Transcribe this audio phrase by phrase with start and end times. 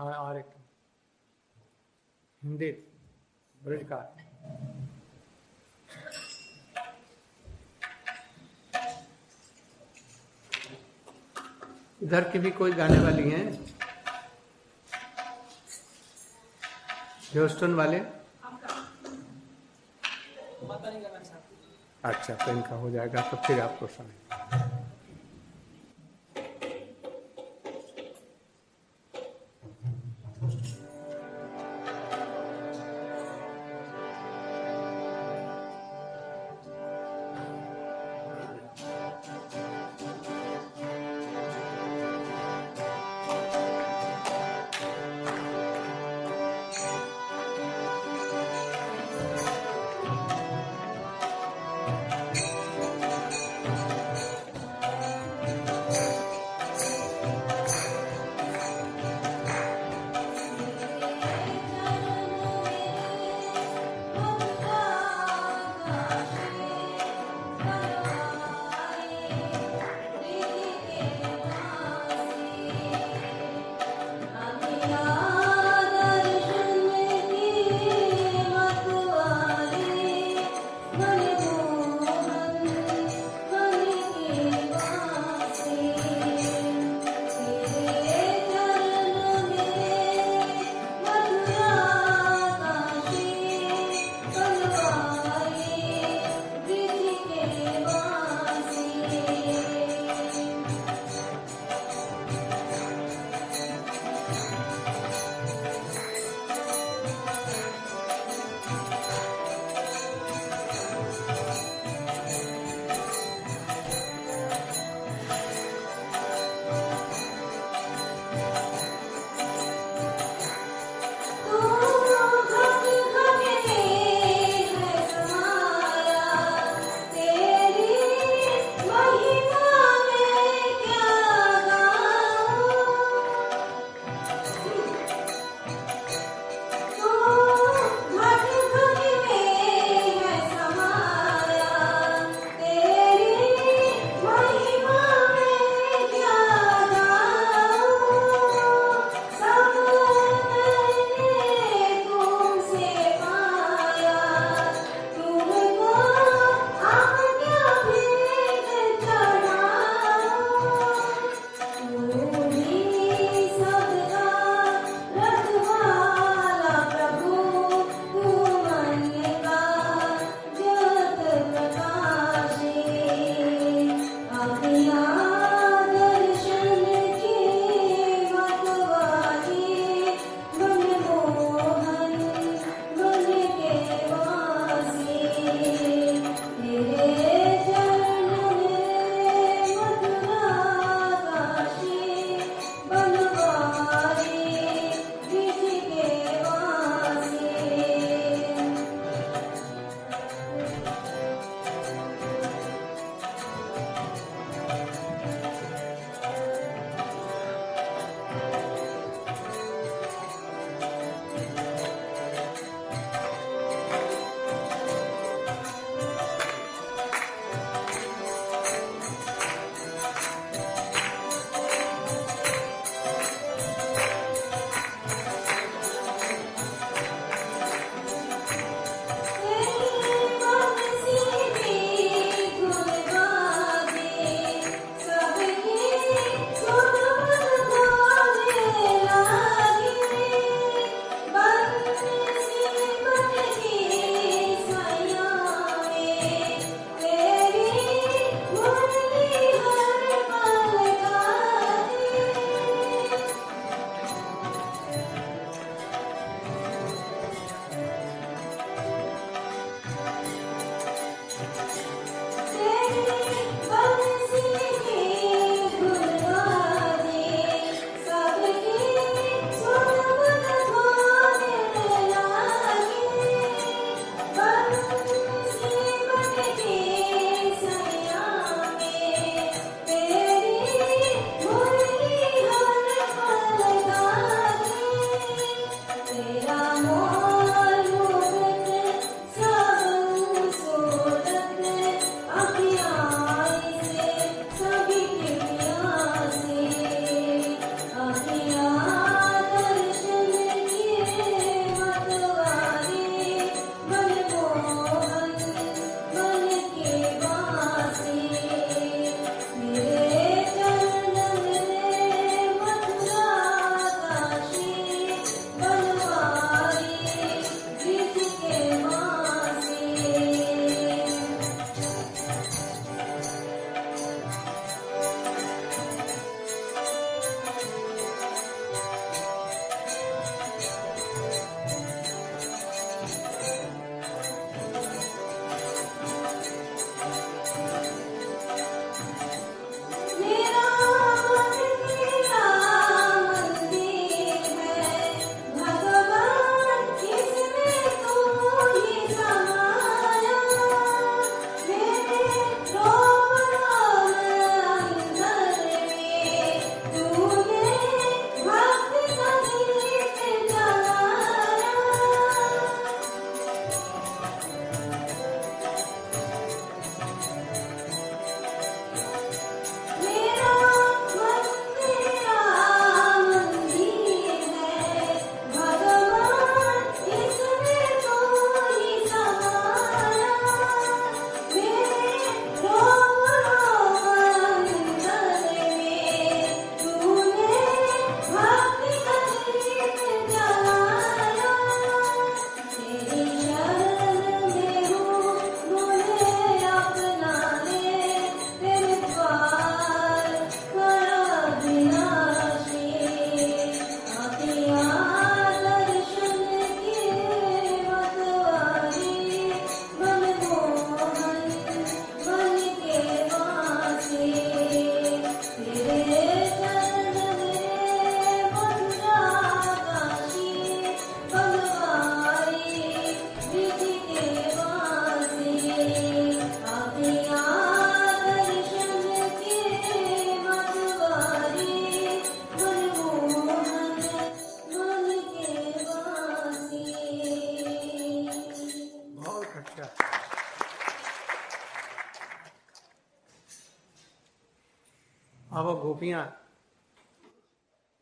[0.00, 0.50] हाँ और एक
[2.42, 2.70] हिंदी
[3.64, 3.96] ब्रज का
[12.02, 13.44] इधर की भी कोई गाने वाली हैं?
[17.32, 17.98] ह्यूस्टन वाले?
[22.04, 24.29] अच्छा तो इनका हो जाएगा तो फिर आपको समय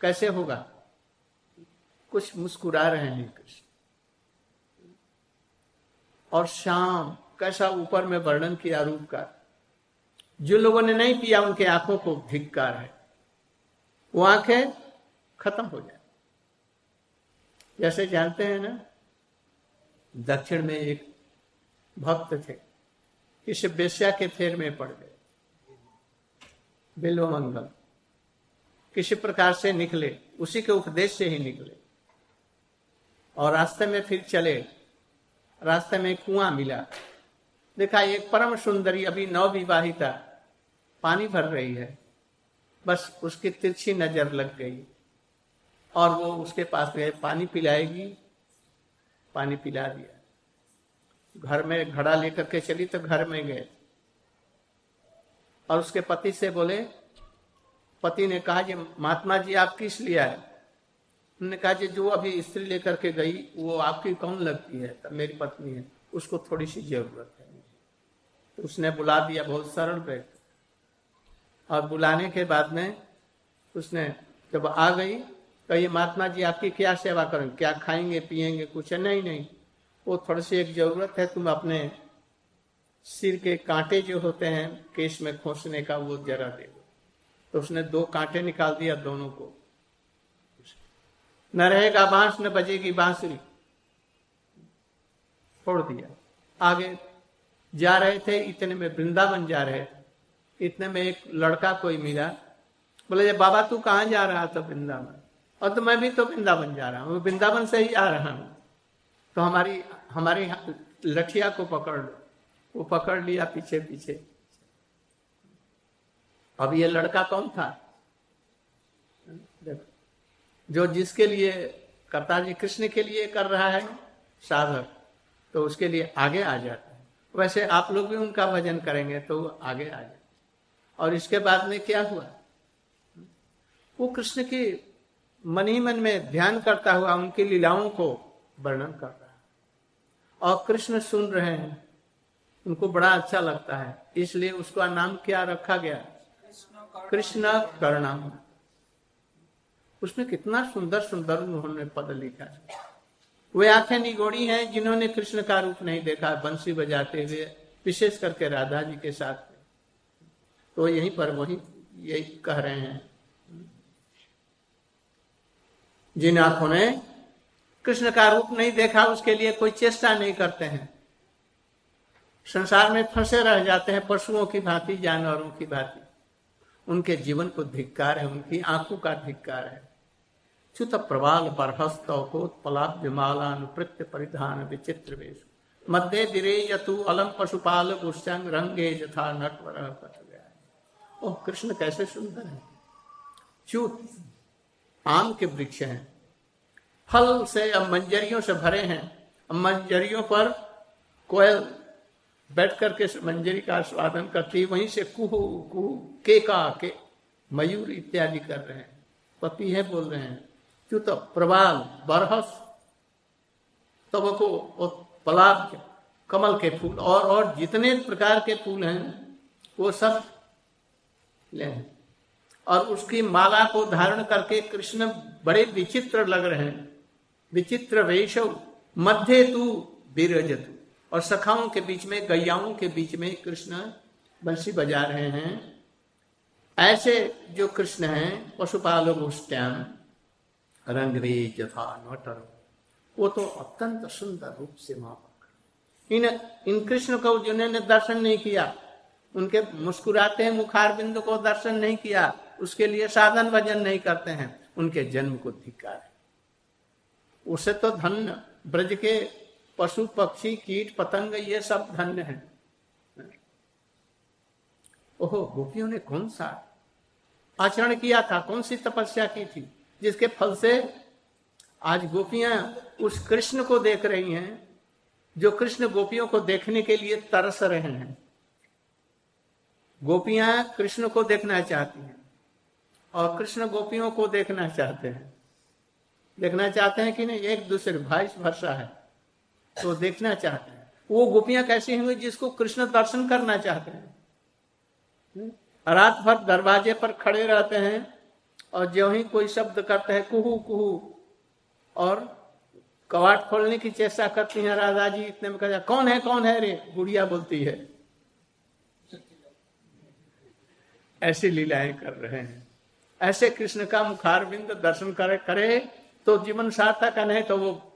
[0.00, 0.72] कैसे होगा?
[2.10, 3.66] कुछ मुस्कुरा रहे हैं कृष्ण।
[6.32, 7.10] और शाम
[7.40, 9.46] कैसा ऊपर में वर्णन किया रूप का?
[10.40, 13.08] जो लोगों ने नहीं पिया, उनके आँखों को धिक्कार है।
[14.14, 14.70] वो आँखें
[15.40, 15.98] खत्म हो जाए।
[17.80, 18.86] जैसे जानते हैं ना,
[20.16, 21.16] दक्षिण में एक
[21.98, 22.52] भक्त थे,
[23.46, 25.14] किसी बेस्या के फेर में पड़ गए।
[26.98, 27.68] बिल्व मंगल।
[28.96, 31.76] किसी प्रकार से निकले, उसी के उपदेश से ही निकले।
[33.36, 34.64] और रास्ते में फिर चले,
[35.62, 36.86] रास्ते में कुआँ मिला।
[37.78, 40.10] देखा, एक परम सुंदरी, अभी नव विवाहिता
[41.02, 41.98] पानी भर रही है।
[42.86, 44.86] बस उसकी तिरछी नज़र लग गई।
[45.94, 48.18] और वो उसके पास गए, पानी पिलाएगी,
[49.34, 50.20] पानी पिला दिया।
[51.36, 53.68] घर में घड़ा लेकर के चली तो घर में गए।
[55.70, 57.05] और उसके पति से बोले
[58.06, 60.34] पति ने कहा कि महात्मा जी, आप किस लिए आए?
[61.40, 64.88] उन्होंने कहा कि जो अभी स्त्री लेकर के गई, वो आपकी कौन लगती है?
[64.88, 67.44] तो मेरी पत्नी है, उसको थोड़ी सी ज़रूरत है
[68.58, 70.26] तो उसने बुला दिया, बहुत सरल बैठ
[71.70, 73.02] और बुलाने के बाद में
[73.74, 74.04] उसने
[74.52, 75.14] जब आ गई
[75.68, 78.98] कहिए महात्मा जी, आपकी क्या सेवा करें क्या खाएँगे पिएँगे कुछ है?
[78.98, 79.46] नहीं नहीं,
[80.06, 81.90] वो थोड़ी सी एक ज़रूरत है, तुम अपने
[83.06, 86.75] सिर के कांटे जो होते हैं केस में खोसने का, वो जरा दो।
[87.56, 89.66] तो उसने दो कांटे निकाल दिया दोनों को।
[91.54, 93.36] न रहेगा बाँस, न बजेगी बांसुरी।
[95.64, 96.16] छोड़ दिया।
[96.60, 96.98] आगे,
[97.74, 99.86] जा रहे थे, इतने में वृंदावन जा रहे।
[100.60, 102.28] इतने में एक लड़का कोई मिला।
[103.10, 105.20] बोले जब बाबा, तू कहाँ जा रहा था वृंदावन?
[105.62, 108.56] और तो मैं भी तो वृंदावन जा रहा हूँ। वृंदावन से ही आ रहा हूँ।
[109.34, 110.52] तो हमारी हमारी
[111.04, 112.22] लठिया को पकड़ लो।
[112.76, 114.35] वो पकड़ लिया पीछे पीछे
[116.58, 117.68] अब ये लड़का कौन था?
[119.64, 119.84] देखो,
[120.68, 121.52] जो जिसके लिए
[122.10, 123.86] कर्ता जी कृष्ण के लिए कर रहा है
[124.42, 124.92] साधक
[125.54, 129.44] तो उसके लिए आगे आ जाता है। वैसे आप लोग भी उनका भजन करेंगे तो
[129.46, 130.18] आगे आ जाए
[130.98, 132.26] और इसके बाद में क्या हुआ?
[133.98, 134.92] वो कृष्ण की
[135.44, 138.08] मन ही मन में ध्यान करता हुआ उनकी लीलाओं को
[138.60, 139.34] वर्णन कर रहा है।
[140.40, 141.84] और कृष्ण सुन रहे हैं,
[142.66, 146.04] उनको बड़ा अच्छा लगता है, इसलिए उसका नाम क्या रखा गया?
[147.10, 148.32] कृष्ण करणाम
[150.02, 152.60] उसमें कितना सुंदर सुंदर उन्होंने पद लिखा है।
[153.56, 158.48] वे आँखें निगोड़ी हैं, जिन्होंने कृष्ण का रूप नहीं देखा, बंसी बजाते हुए, विशेष करके
[158.48, 159.34] राधा जी के साथ।
[160.76, 161.58] तो यहीं पर वही,
[161.96, 163.10] यही कह रहे हैं।
[166.18, 167.02] जिन आँखों ने
[167.84, 170.94] कृष्ण का रूप नहीं देखा, उसके लिए कोई चेष्टा नहीं करते हैं।
[172.46, 176.05] संसार में फंसे रह जाते हैं, पशुओं की भांति, जानवरों की भांति।
[176.88, 179.88] उनके जीवन को धिक्कार है, उनकी आँखों का धिक्कार है।
[180.76, 185.44] च्युत प्रवाल पर हस्तलाभ्यमालानुप्रत्य परिधान विचित्र वेश।
[185.90, 190.00] मध्य दिरे यतु अलम पशुपाल गुस्संग रंगे जथा नटवर
[191.22, 192.62] ओह, कृष्ण कैसे सुंदर है।
[193.68, 194.08] च्युत,
[195.06, 196.12] आम के वृक्ष हैं।
[197.08, 200.72] फल से अब मंजरियों से भरे हैं। मंजरियों पर
[201.28, 201.74] कोयल
[202.52, 205.88] बैठ करके मंजरी का स्वादन करती वहीं से कुहू कुहू,
[206.24, 206.92] के का, के,
[207.52, 209.04] मयूर इत्यादि कर रहे हैं।
[209.42, 210.48] पति है बोल रहे हैं।
[210.88, 211.74] क्यों तो प्रबाल
[212.06, 212.62] बरहस
[214.12, 214.46] तब को
[215.26, 215.90] पलाब
[216.30, 219.38] कमल के फूल और और जितने प्रकार के फूल हैं,
[219.80, 220.24] वो सब
[221.52, 221.76] ले
[222.66, 225.06] और उसकी माला को धारण करके कृष्ण
[225.44, 226.96] बड़े विचित्र लग रहे हैं।
[227.52, 228.38] विचित्र वेश,
[228.98, 229.72] मध्य तू
[230.14, 230.75] बीरजतु
[231.12, 233.76] और सखाओं के बीच में, गैयाओं के बीच में कृष्ण
[234.42, 235.84] बंसी बजा रहे हैं।
[236.78, 237.14] ऐसे
[237.50, 239.84] जो कृष्ण हैं पशुपाल गोष्ठ्याम
[240.86, 242.42] नटर
[243.18, 246.24] वो तो अत्यंत सुंदर रूप से मापक। इन
[246.68, 248.74] इन कृष्ण को जिन्होंने दर्शन नहीं किया,
[249.34, 254.30] उनके मुस्कुराते हैं मुखार बिंदु को दर्शन नहीं किया, उसके लिए साधन भजन नहीं करते
[254.30, 256.10] हैं, उनके जन्म को धिकार है।
[257.46, 258.36] उसे तो धन्य
[258.66, 259.45] ब्रज के
[259.78, 262.42] पशु, पक्षी, कीट, पतंग, ये सब धन्य है।
[265.20, 266.76] ओहो, गोपियों ने कौन सा
[267.60, 268.40] आचरण किया था?
[268.40, 269.86] कौन सी तपस्या की थी?
[270.02, 270.94] जिसके फल से
[271.82, 274.80] आज गोपियाँ उस कृष्ण को देख रही हैं,
[275.38, 278.18] जो कृष्ण गोपियों को देखने के लिए तरस रहे हैं।
[280.04, 282.30] गोपियाँ कृष्ण को देखना चाहती हैं
[283.14, 285.34] और कृष्ण गोपियों को देखना चाहते हैं।
[286.40, 287.40] देखना चाहते हैं कि नहीं?
[287.40, 289.05] एक दूसरे भाई भरसा है।
[289.82, 294.16] तो देखना चाहते हैं। वो गोपियाँ कैसी होंगी जिसको कृष्ण दर्शन करना चाहते हैं?
[295.36, 295.52] हम्म?
[295.92, 298.18] रात भर दरवाजे पर खड़े रहते हैं
[298.74, 301.20] और जो ही कोई शब्द करते हैं, कुहू कुहू।
[301.96, 302.36] और
[303.10, 306.60] कवाट खोलने की चेष्टा करती हैं राधा जी इतने में कहा कौन है कौन है
[306.60, 306.92] रे?
[306.94, 307.88] गुड़िया बोलती है।
[311.22, 312.68] ऐसी लीलाएँ कर रहे हैं।
[313.22, 315.88] ऐसे कृष्ण का मुखार बिंद दर्शन करे करे
[316.26, 317.95] तो जीवन सार्थक नहीं तो वो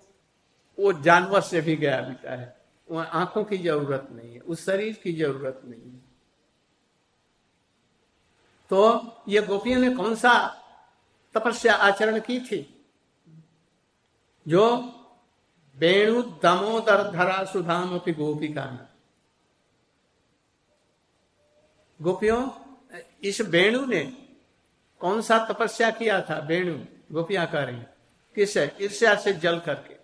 [0.81, 2.57] वो जानवर से भी गया बीता है।
[2.91, 5.99] वह आँखों की ज़रूरत नहीं है, उस शरीर की ज़रूरत नहीं है।
[8.71, 8.81] तो
[9.29, 10.33] ये गोपियों ने कौन सा
[11.35, 12.61] तपस्या आचरण की थी?
[14.49, 14.63] जो
[15.77, 18.65] वेणु दमोदर धरा सुधाम अपनी गोपिका
[22.01, 22.49] गोपियों,
[23.25, 24.03] इस वेणु ने
[25.01, 26.39] कौन सा तपस्या किया था?
[26.39, 26.79] वेणु,
[27.13, 27.83] गोपियाँ कह रही
[28.37, 28.57] किस?
[28.57, 30.00] ईर्ष्या से जल करके।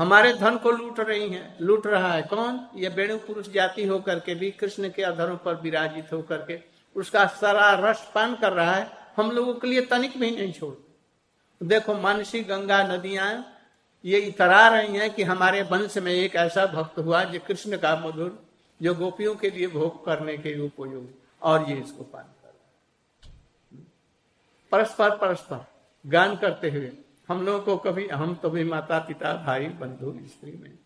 [0.00, 2.60] हमारे धन को लूट रही है, लूट रहा है कौन?
[2.74, 6.58] ये वेणु पुरुष जाति होकर के भी, कृष्ण के अधरों पर विराजित होकर के,
[6.96, 10.74] उसका सारा रस पान कर रहा है। हम लोगों के लिए तनिक भी नहीं छोड़।
[11.66, 13.56] देखो, मानसी गंगा नदियाँ,
[14.04, 17.94] ये इतरा रही हैं कि हमारे वंश में एक ऐसा भक्त हुआ जो कृष्ण का
[17.96, 18.42] मधुर,
[18.82, 21.08] जो गोपियों के लिए भोग करने के उपयोग,
[21.42, 22.52] और ये इसको पान कर
[24.72, 25.64] परस्पर परस्पर,
[26.06, 26.92] गान करते हुए।
[27.30, 30.78] हम लोगों को कभी हम तो भी माता पिता भाई बंधु स्त्री में।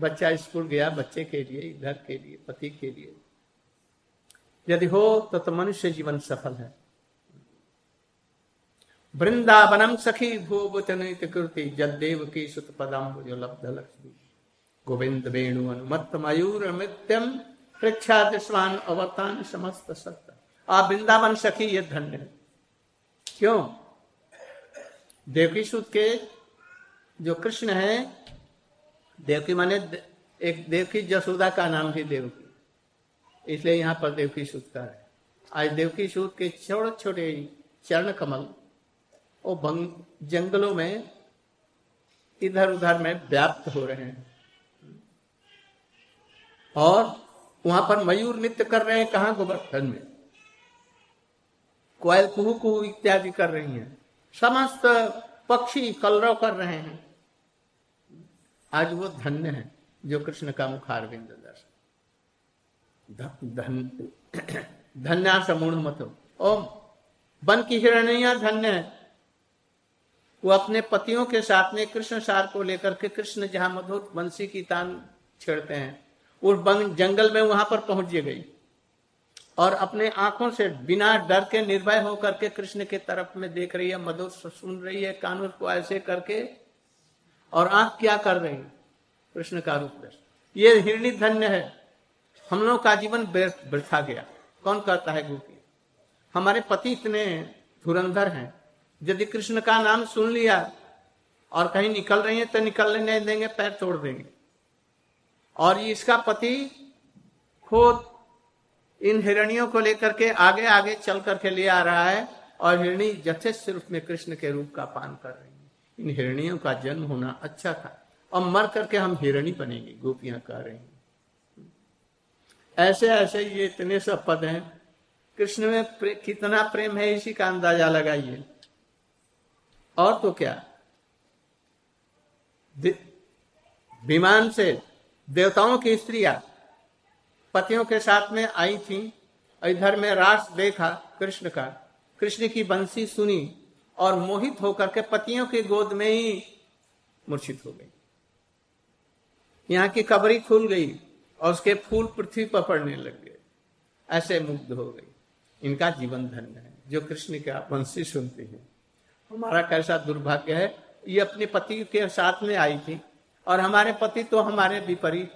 [0.00, 3.16] बच्चा स्कूल गया बच्चे के लिए इधर के लिए पति के लिए।
[4.68, 6.74] यदि हो तो, तो मनुष्य जीवन सफल है।
[9.16, 14.12] वृंदावनम सखी भूवचनित कृति जदेव की सुत पदम लब्ध लक्ष्मी।
[14.86, 17.38] गोविंद वेणु अनुमत मयूर मृत्यम
[17.80, 20.32] प्रेक्षा दिस्वान अवतान समस्त सत्य
[20.68, 22.30] आप वृंदावन सखी ये धन्य
[23.38, 23.89] क्यों?
[25.30, 26.20] देवकी सुत के
[27.20, 28.24] जो कृष्ण है,
[29.20, 30.02] देवकी माने
[30.42, 32.54] एक देवकी जसोदा का नाम ही देवकी।
[33.52, 35.10] इसलिए यहाँ पर देवकी सुत का है।
[35.52, 37.48] आज देवकी सूत के छोटे छोटे
[37.84, 38.48] चरण कमल,
[39.44, 41.10] वो जंगलों में
[42.42, 44.36] इधर उधर में व्याप्त हो रहे हैं।
[46.76, 47.04] और
[47.66, 49.32] वहाँ पर मयूर नृत्य कर रहे हैं, कहा?
[49.32, 50.06] गोवर्धन में।
[52.00, 53.99] कोयल कुहू कुहू इत्यादि कर रही हैं।
[54.34, 54.82] समस्त
[55.48, 57.16] पक्षी कलरव कर रहे हैं।
[58.72, 59.72] आज वो धन्य है,
[60.06, 61.70] जो कृष्ण का मुखार बिंद दर्शन।
[64.98, 66.66] धन्या समूढ़ मत ओम
[67.44, 69.00] वन की हिरणिया धन्य है।
[70.44, 74.46] वो अपने पतियों के साथ में कृष्ण सार को लेकर के कृष्ण जहाँ मधुर बंसी
[74.46, 75.06] की तान
[75.40, 76.06] छेड़ते हैं
[76.42, 78.44] उस जंगल में वहाँ पर पहुँच गई।
[79.60, 83.76] और अपने आँखों से बिना डर के, निर्भय होकर के कृष्ण के तरफ़ में देख
[83.76, 86.48] रही है, मधुर सुन रही है, कानून को ऐसे करके।
[87.52, 88.56] और आँख क्या कर रही
[89.34, 90.10] कृष्ण का रूप
[90.56, 91.88] ये हिरणी धन्य है।
[92.50, 93.22] हम लोगों का जीवन
[93.72, 94.24] वृथा गया।
[94.64, 95.62] कौन कहता है गोपी?
[96.34, 98.54] हमारे पति इतने धुरंधर हैं।
[99.02, 100.72] यदि कृष्ण का नाम सुन लिया
[101.52, 104.26] और कहीं निकल रही है तो निकलने नहीं देंगे, पैर तोड़ देंगे।
[105.56, 106.54] और इसका पति
[107.66, 108.09] खुद
[109.02, 112.28] इन हिरणियों को लेकर के आगे आगे चल करके ले आ रहा है
[112.60, 116.58] और हिरणी यथेष्ट रूप में कृष्ण के रूप का पान कर रही है। इन हिरणियों
[116.58, 120.90] का जन्म होना अच्छा था। और मर करके हम हिरणी बनेंगे गोपियाँ कह रही हैं।
[122.78, 124.80] ऐसे ऐसे ये इतने सब पद हैं।
[125.38, 128.44] कृष्ण में प्रे, कितना प्रेम है इसी का अंदाज़ा लगाइए।
[129.98, 130.64] और तो क्या?
[134.04, 134.82] विमान से
[135.30, 136.49] देवताओं की स्त्रियाँ
[137.54, 139.12] पतियों के साथ में आई थी,
[139.62, 141.64] इधर में रास देखा कृष्ण का।
[142.18, 143.56] कृष्ण की बंसी सुनी
[143.98, 146.42] और मोहित होकर के पतियों की गोद में ही
[147.28, 147.92] मूर्छित हो गई।
[149.70, 151.00] यहाँ की कबरी खुल गई
[151.40, 153.38] और उसके फूल पृथ्वी पर पड़ने लग गए।
[154.08, 155.06] ऐसे मुग्ध हो गई।
[155.62, 158.68] इनका जीवन धन्य है, जो कृष्ण का बंसी सुनते हैं।
[159.30, 160.76] हमारा कैसा दुर्भाग्य है,
[161.08, 163.00] ये अपने पति के साथ में आई थी
[163.46, 165.32] और हमारे पति तो हमारे विपरीत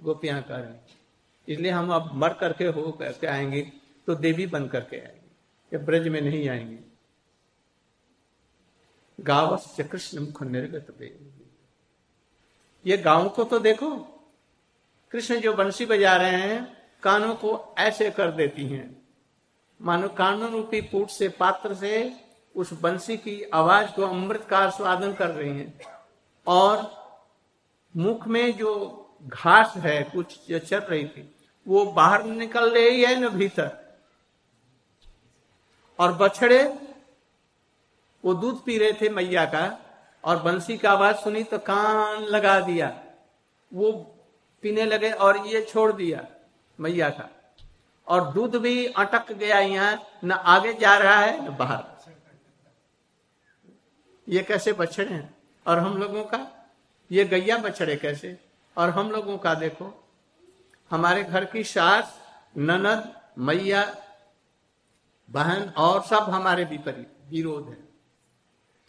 [0.00, 1.01] गोपियाँ कर रहे
[1.48, 3.72] इसलिए हम अब मर करके हो करके आएँगे
[4.06, 5.30] तो देवी बन करके आएँगे,
[5.72, 6.78] ये ब्रज में नहीं आएँगे।
[9.18, 10.96] गाँव से कृष्ण मुख निर्गत
[12.86, 13.90] ये गाँव को तो देखो,
[15.12, 19.02] कृष्ण जो बंसी बजा रहे हैं, कानों को ऐसे कर देती हैं।
[19.80, 22.12] मानो कानों रूपी पुट से पात्र से
[22.56, 25.80] उस बंसी की आवाज़ को अमृत का स्वादन कर रही हैं।
[26.46, 27.02] और
[27.96, 31.31] मुख में जो घास है, कुछ जो चल रही थी
[31.68, 33.98] वो बाहर निकल रही है न भीतर।
[35.98, 36.78] और बछड़े,
[38.24, 39.78] वो दूध पी रहे थे मैया का,
[40.24, 43.04] और बंसी का आवाज़ सुनी तो कान लगा दिया।
[43.74, 43.92] वो
[44.62, 46.26] पीने लगे और ये छोड़ दिया
[46.80, 47.54] मैया का।
[48.08, 51.84] और दूध भी अटक गया यहाँ, न आगे जा रहा है, न बाहर।
[54.28, 55.34] ये कैसे बछड़े हैं?
[55.66, 56.70] और हम लोगों का?
[57.12, 58.38] ये गैया बछड़े कैसे?
[58.76, 60.01] और हम लोगों का देखो।
[60.92, 62.20] हमारे घर की सास,
[62.56, 63.96] ननद, मैया,
[65.30, 67.88] बहन और सब हमारे विपरीत विरोध है।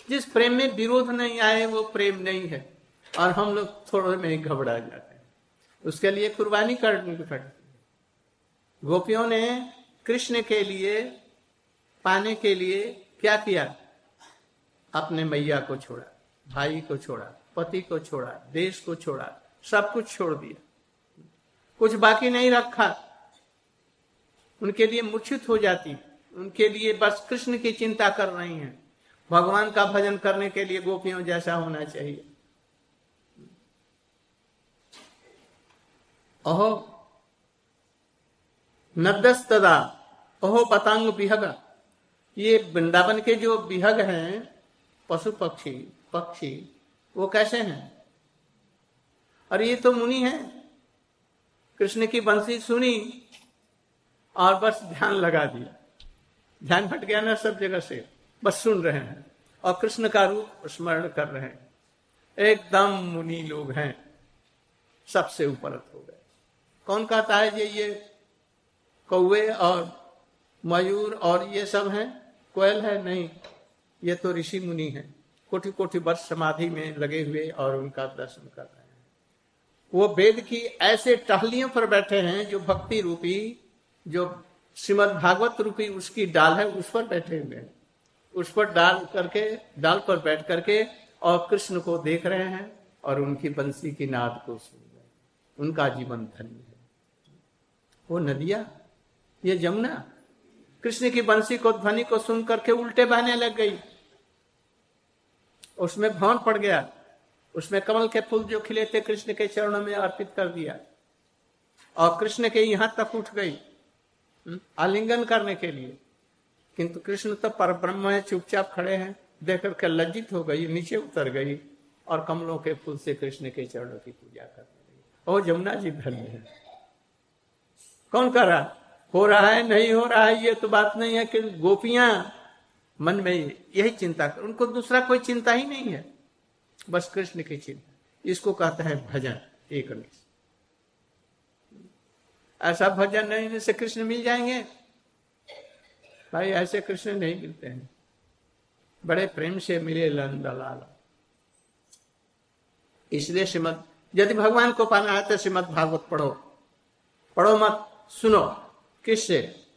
[0.09, 2.77] जिस प्रेम में विरोध नहीं आए, वो प्रेम नहीं है
[3.19, 5.23] और हम लोग थोड़े में घबरा जाते हैं।
[5.85, 7.75] उसके लिए कुर्बानी करनी पड़ती है।
[8.85, 9.73] गोपियों ने
[10.05, 11.21] कृष्ण के लिए,
[12.03, 13.75] पाने के लिए क्या किया?
[14.93, 20.09] अपने मैया को छोड़ा, भाई को छोड़ा, पति को छोड़ा, देश को छोड़ा, सब कुछ
[20.09, 20.72] छोड़ दिया।
[21.79, 22.95] कुछ बाकी नहीं रखा।
[24.61, 25.97] उनके लिए मूर्छित हो जाती।
[26.33, 28.91] उनके लिए बस कृष्ण की चिंता कर रही हैं।
[29.31, 32.25] भगवान का भजन करने के लिए गोपियों जैसा होना चाहिए।
[36.45, 36.89] अहो
[38.97, 39.99] नदस्तदा
[40.43, 41.61] अहो पतंग बिहग।
[42.37, 44.61] ये वृंदावन के जो बिहग हैं,
[45.09, 46.81] पशु पक्षी पक्षी,
[47.17, 48.05] वो कैसे हैं?
[49.51, 50.62] और ये तो मुनि है।
[51.79, 53.23] कृष्ण की बंसी सुनी
[54.35, 55.75] और बस ध्यान लगा दिया।
[56.63, 58.09] ध्यान हट गया ना सब जगह से।
[58.43, 59.25] बस सुन रहे हैं
[59.63, 61.73] और कृष्ण का रूप स्मरण कर रहे हैं।
[62.39, 64.19] एकदम मुनि लोग हैं।
[65.07, 66.21] सबसे ऊपर हो गए।
[66.85, 68.09] कौन कहता है ये ये
[69.07, 70.03] कौए और
[70.65, 72.33] मयूर और ये सब हैं?
[72.55, 73.03] कोयल है?
[73.03, 73.29] नहीं।
[74.03, 75.15] ये तो ऋषि मुनि है।
[75.49, 78.82] कोटि कोटि वर्ष समाधि में लगे हुए और उनका दर्शन कर रहे हैं।
[79.93, 83.59] वो वेद की ऐसे टहलियों पर बैठे हैं जो भक्ति रूपी,
[84.07, 84.43] जो
[84.75, 87.73] श्रीमद भागवत रूपी उसकी डाल है, उस पर बैठे हुए हैं।
[88.33, 90.85] उस पर डाल करके, डाल पर बैठ करके
[91.21, 95.03] और कृष्ण को देख रहे हैं और उनकी बंसी की नाद को सुन रहे
[95.59, 96.75] उनका जीवन धन्य है।
[98.11, 98.71] वो नदिया,
[99.45, 100.11] ये जमुना,
[100.83, 103.79] कृष्ण की बंसी को, ध्वनि को सुन करके उल्टे बहने लग गई।
[105.77, 106.89] उसमें भवन पड़ गया।
[107.55, 110.79] उसमें कमल के फूल जो खिले थे कृष्ण के चरणों में अर्पित कर दिया।
[111.97, 115.97] और कृष्ण के यहाँ तक उठ गई हम्म, आलिंगन करने के लिए।
[116.77, 120.95] किंतु कृष्ण तो पर ब्रह्म है चुपचाप खड़े हैं देख करके लज्जित हो गई नीचे
[120.95, 121.59] उतर गई
[122.07, 126.17] और कमलों के फूल से कृष्ण के चरणों की पूजा लगी। ओ जमुना जी धन्य
[126.17, 126.43] है।
[128.11, 128.75] कौन कर रहा?
[129.13, 132.33] हो रहा है नहीं हो रहा है ये तो बात नहीं है कि गोपियाँ
[133.01, 133.33] मन में
[133.75, 136.12] यही चिंता कर उनको दूसरा कोई चिंता ही नहीं है।
[136.89, 137.93] बस कृष्ण की चिंता
[138.25, 139.39] इसको कहता है भजन,
[139.71, 140.09] एक
[142.61, 144.61] ऐसा भजन नहीं से कृष्ण मिल जाएँगे।
[146.33, 147.89] भाई, ऐसे कृष्ण नहीं मिलते हैं।
[149.05, 150.85] बड़े प्रेम से मिले लाल
[153.11, 153.83] इसलिए श्रीमद,
[154.15, 156.59] यदि भगवान को पाना है तो श्रीमद भागवत पढ़ो।
[157.35, 158.47] पढ़ो मत, सुनो।
[159.05, 159.67] किससे?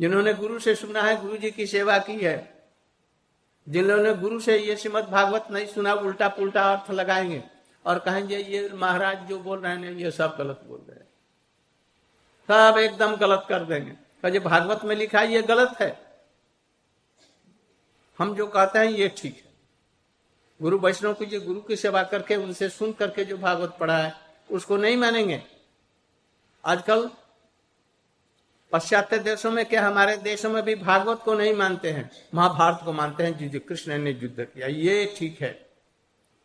[0.00, 2.59] जिन्होंने गुरु से सुना है, गुरु जी की सेवा की है।
[3.70, 7.44] जिन्होंने गुरु से ये श्रीमद भागवत नहीं सुना उल्टा पुल्टा अर्थ लगाएँगे
[7.86, 11.10] और कहेंगे, ये महाराज जो बोल रहे हैं, ये सब गलत बोल रहे हैं।
[12.50, 16.20] सब एकदम गलत कर देंगे। जो भागवत में लिखा है, ये गलत है।
[18.18, 19.52] हम जो कहते हैं, ये ठीक है।
[20.62, 24.14] गुरु वैष्णव की जो गुरु की सेवा करके, उनसे सुन करके जो भागवत पढ़ा है,
[24.50, 25.42] उसको नहीं मानेंगे।
[26.64, 27.10] आजकल
[28.72, 32.10] पाश्चात्य देशों में क्या हमारे देशों में भी भागवत को नहीं मानते हैं?
[32.34, 35.70] महाभारत को मानते हैं जो कृष्ण ने युद्ध किया, ये ठीक है।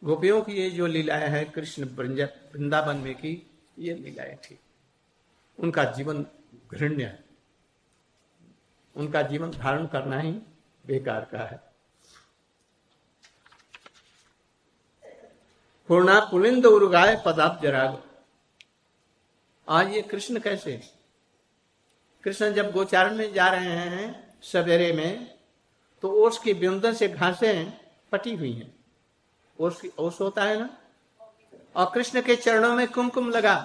[0.03, 4.59] गोपियों की ये जो लीलाएँ हैं, कृष्ण वृंदावन में की, ये लीलाएँ ठीक।
[5.59, 6.25] उनका जीवन
[6.71, 7.23] घृण्य है।
[8.95, 10.31] उनका जीवन धारण करना ही
[10.85, 11.59] बेकार का है।
[15.87, 18.03] पूर्णा पुलिंद उर्गाय पदाप जराग
[19.69, 20.81] आज ये कृष्ण कैसे
[22.25, 25.35] कृष्ण जब गोचारण में जा रहे हैं सवेरे में
[26.01, 27.71] तो ओस की बिंदन से घासें
[28.11, 28.73] पटी हुई हैं।
[29.59, 30.69] ओस ओस होता है ना?
[31.75, 33.55] और कृष्ण के चरणों में कुमकुम लगा।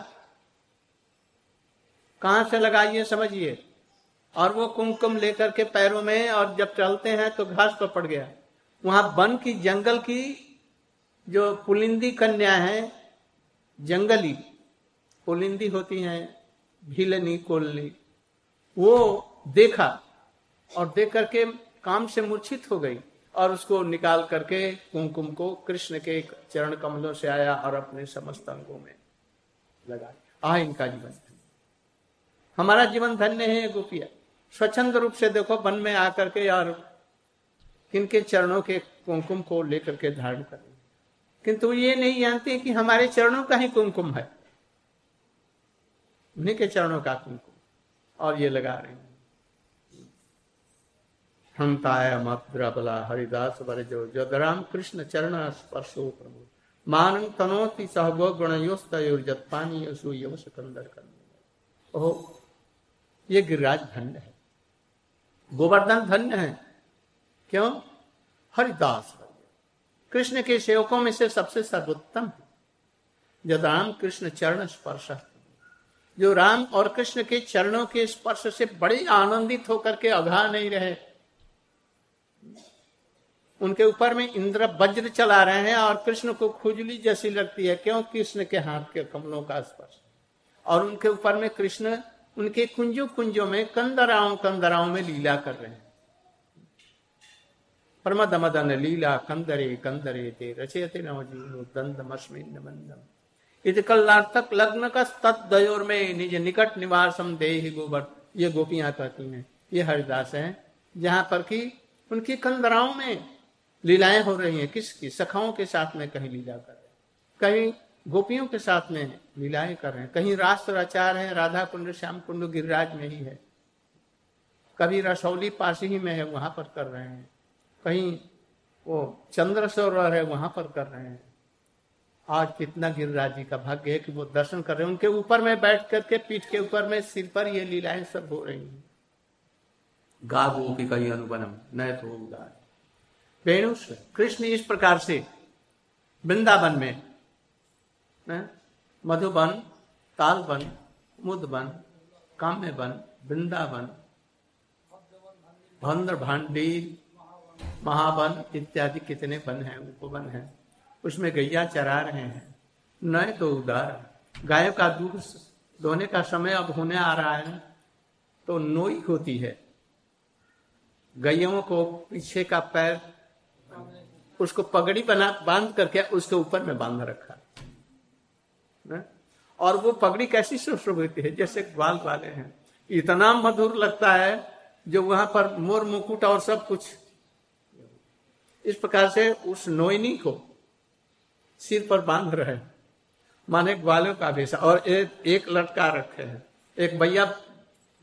[2.23, 3.64] कहाँ से लगा ये समझिए?
[4.37, 8.07] और वो कुमकुम लेकर के पैरों में, और जब चलते हैं तो घास पर पड़
[8.07, 8.29] गया।
[8.85, 10.20] वहाँ वन की जंगल की
[11.29, 12.92] जो पुलिंदी कन्या है,
[13.81, 14.33] जंगली,
[15.27, 16.42] पुलिंदी होती है,
[16.85, 17.92] भीलनी कोलनी
[18.78, 18.92] वो
[19.48, 20.00] देखा
[20.76, 21.44] और देख करके
[21.85, 22.98] काम से मूर्छित हो गई
[23.35, 28.48] और उसको निकाल करके कुमकुम को कृष्ण के चरण कमलों से आया और अपने समस्त
[28.48, 28.94] अंगों में
[29.88, 30.12] लगा
[30.44, 31.12] आ इनका जीवन
[32.59, 34.06] हमारा जीवन धन्य है गोपिया।
[34.52, 36.70] स्वच्छंद रूप से देखो, वन में आकर के और
[37.92, 40.61] किनके चरणों के कुमकुम को लेकर के धारण कर
[41.44, 44.30] किंतु ये नहीं जानते कि हमारे चरणों का ही कुमकुम है।
[46.38, 47.50] उन्हीं के चरणों का कुमकुम।
[48.20, 48.92] और ये लगा रहे
[51.59, 56.46] हंताय मद्रबला हरिदास जो राम कृष्ण चरण स्पर्शो प्रभु।
[56.88, 61.02] मान तनोति सहगो गुणयोस्तोर्जत पानी यसु कर
[63.30, 64.35] ये गिरिराज धन्य है।
[65.52, 66.59] गोवर्धन धन्य है।
[67.50, 67.80] क्यों?
[68.56, 69.16] हरिदास
[70.12, 72.48] कृष्ण के सेवकों में से सबसे सर्वोत्तम है।
[73.46, 75.11] जद राम कृष्ण चरण स्पर्श
[76.20, 80.70] जो राम और कृष्ण के चरणों के स्पर्श से बड़े आनंदित होकर के अघा नहीं
[80.70, 80.96] रहे।
[83.61, 87.76] उनके ऊपर में इंद्र वज्र चला रहे हैं और कृष्ण को खुजली जैसी लगती है,
[87.76, 88.02] क्यों?
[88.02, 90.00] कृष्ण के हाथ के कमलों का स्पर्श।
[90.66, 91.98] और उनके ऊपर में कृष्ण
[92.38, 95.92] उनके कुंजों कुंजों में कंदराओं कंदराओं में लीला कर रहे हैं।
[98.04, 103.19] प्रमद मदन लीला कंदरे कंदरे ते रचयते नवजीवनो दंदमस्मिन मंदम
[103.64, 103.83] इति
[104.53, 108.03] लग्न का तत्दयोर में निज निकट निवासम दे गोबर।
[108.37, 113.25] ये गोपियाँ कहती हैं, ये हरिदास हैं, जहाँ पर की उनकी कंदराओं में
[113.85, 115.11] लीलाएँ हो रही हैं, किसकी?
[115.11, 116.88] सखाओं के साथ में कहीं लीला कर रहे
[117.40, 117.73] कहीं
[118.09, 122.20] गोपियों के साथ में लीलाएँ कर रहे हैं। कहीं राष्ट्र आचार है राधा कुंड श्याम
[122.20, 123.38] कुंड गिरिराज में ही है।
[124.79, 127.31] कभी रसौली पास ही में है, वहाँ पर कर रहे हैं।
[127.85, 128.18] कहीं
[128.87, 131.30] वो चंद्र सरोवर है, वहाँ पर कर रहे हैं।
[132.31, 135.40] आज कितना गिरिराज जी का भाग्य है कि वो दर्शन कर रहे हैं। उनके ऊपर
[135.43, 138.85] में बैठ करके पीठ के ऊपर में सिर पर ये लीलाएँ सब हो रही हैं।
[140.23, 143.75] गा की कहीं अनुबनम न तो
[144.16, 145.27] कृष्ण इस प्रकार से
[146.27, 147.03] वृंदावन में
[149.07, 149.51] मधुबन
[150.19, 150.73] तालबन
[151.21, 151.69] मुदबन
[152.38, 153.88] काम्यबन वृंदावन
[155.83, 156.99] भंद्र भांडी
[157.85, 160.60] महावन इत्यादि कितने वन हैं उपवन हैं।
[161.05, 162.55] उसमें गैया चरा रहे हैं।
[163.05, 165.23] नए तो उदार। गायों का दूध
[165.83, 167.63] धोने का समय अब होने आ रहा है
[168.47, 169.65] तो नोई होती है।
[171.19, 173.01] गैयों को पीछे का पैर,
[174.41, 177.39] उसको पगड़ी बना, बाँध करके उसके ऊपर में बाँध रखा।
[178.93, 179.13] है?
[179.59, 184.59] और वो पगड़ी कैसी सुश्रोभित है, जैसे ग्वाल वाले हैं। इतना मधुर लगता है,
[184.89, 186.87] जो वहाँ पर मोर मुकुट और सब कुछ।
[188.65, 190.50] इस प्रकार से उस नोइनी को
[191.61, 192.57] सिर पर बाँध रहे
[193.51, 196.42] माने ग्वालों का भेषा और एक, एक लटका रखे हैं।
[196.79, 197.25] एक भैया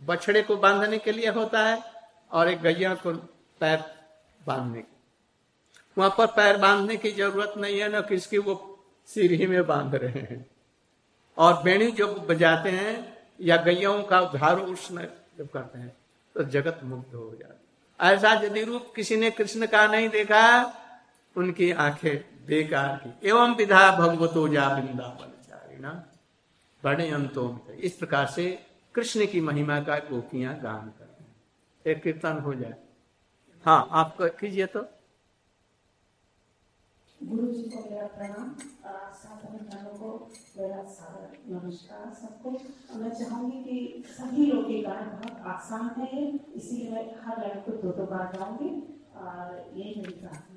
[0.01, 1.83] बछड़े को बांधने के लिए होता है
[2.31, 3.11] और एक गैया को
[3.59, 3.83] पैर
[4.47, 4.95] बांधने। के
[5.97, 9.95] वहाँ पर पैर बांधने की ज़रूरत नहीं है ना किसकी वो सिर ही में बाँध
[9.95, 10.45] रहे हैं।
[11.37, 15.05] और बेणी जब बजाते हैं या गैयाओं का उद्धार उष्ण
[15.37, 15.97] जब करते हैं
[16.35, 20.43] तो जगत मुक्त हो जाता ऐसा यदि रूप किसी ने कृष्ण का नहीं देखा
[21.35, 25.33] उनकी आँखें बेकार की। एवं विधा भगवतो जा वृंदावन
[26.83, 27.45] बड़े अंतो
[27.83, 28.45] इस प्रकार से
[28.95, 32.75] कृष्ण की महिमा का गोपियाँ गान कर एक कीर्तन हो जाए।
[33.65, 34.81] हाँ आप कीजिए तो।
[37.23, 38.55] गुरु जी को मेरा प्रणाम।
[39.97, 40.81] को मेरा
[41.47, 42.51] नमस्कार सबको।
[42.95, 47.77] मैं चाहूँगी कि सभी लोग ये गाना बहुत आसान है, इसीलिए मैं हर लड़के को
[47.77, 48.69] दो दो बार गाऊँगी।
[49.15, 50.56] और ये मेरी प्रार्थना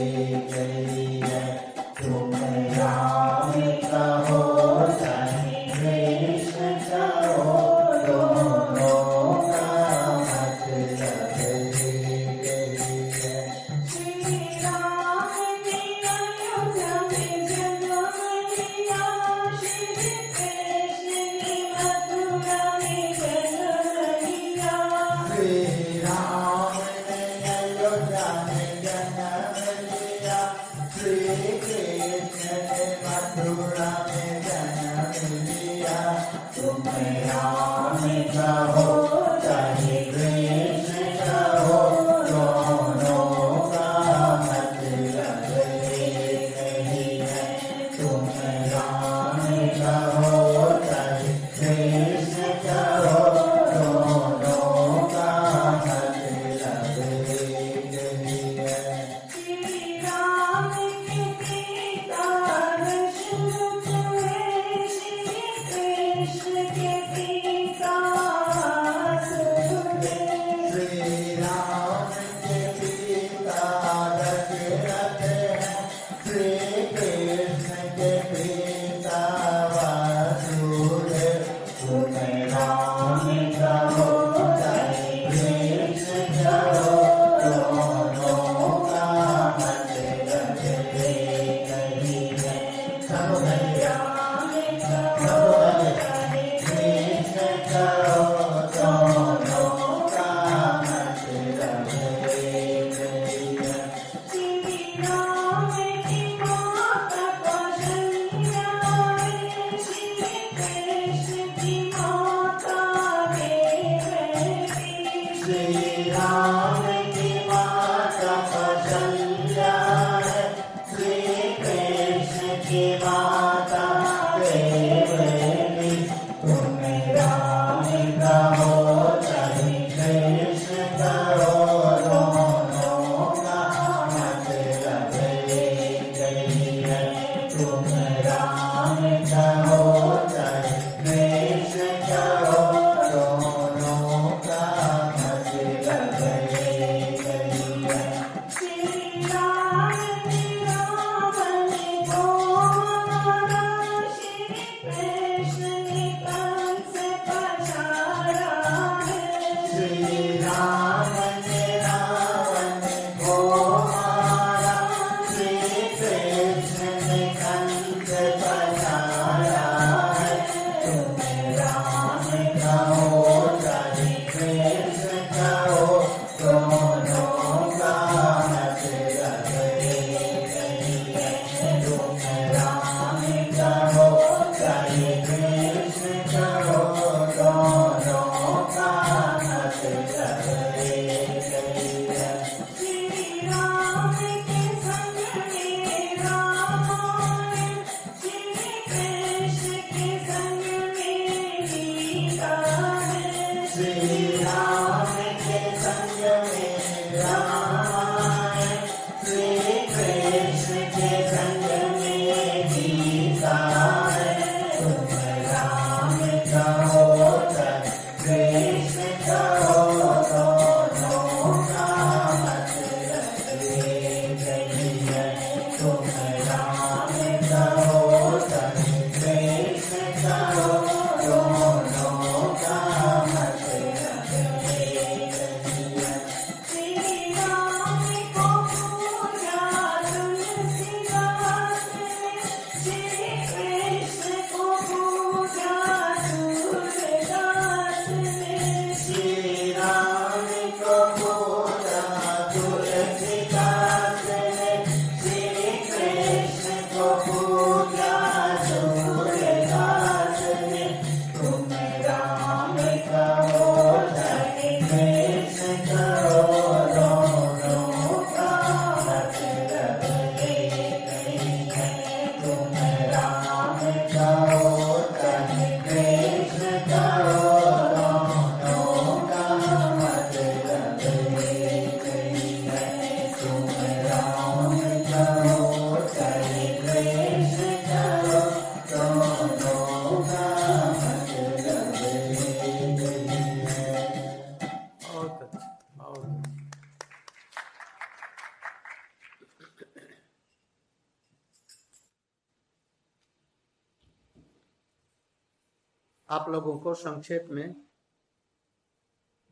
[306.81, 307.75] आप को संक्षेप में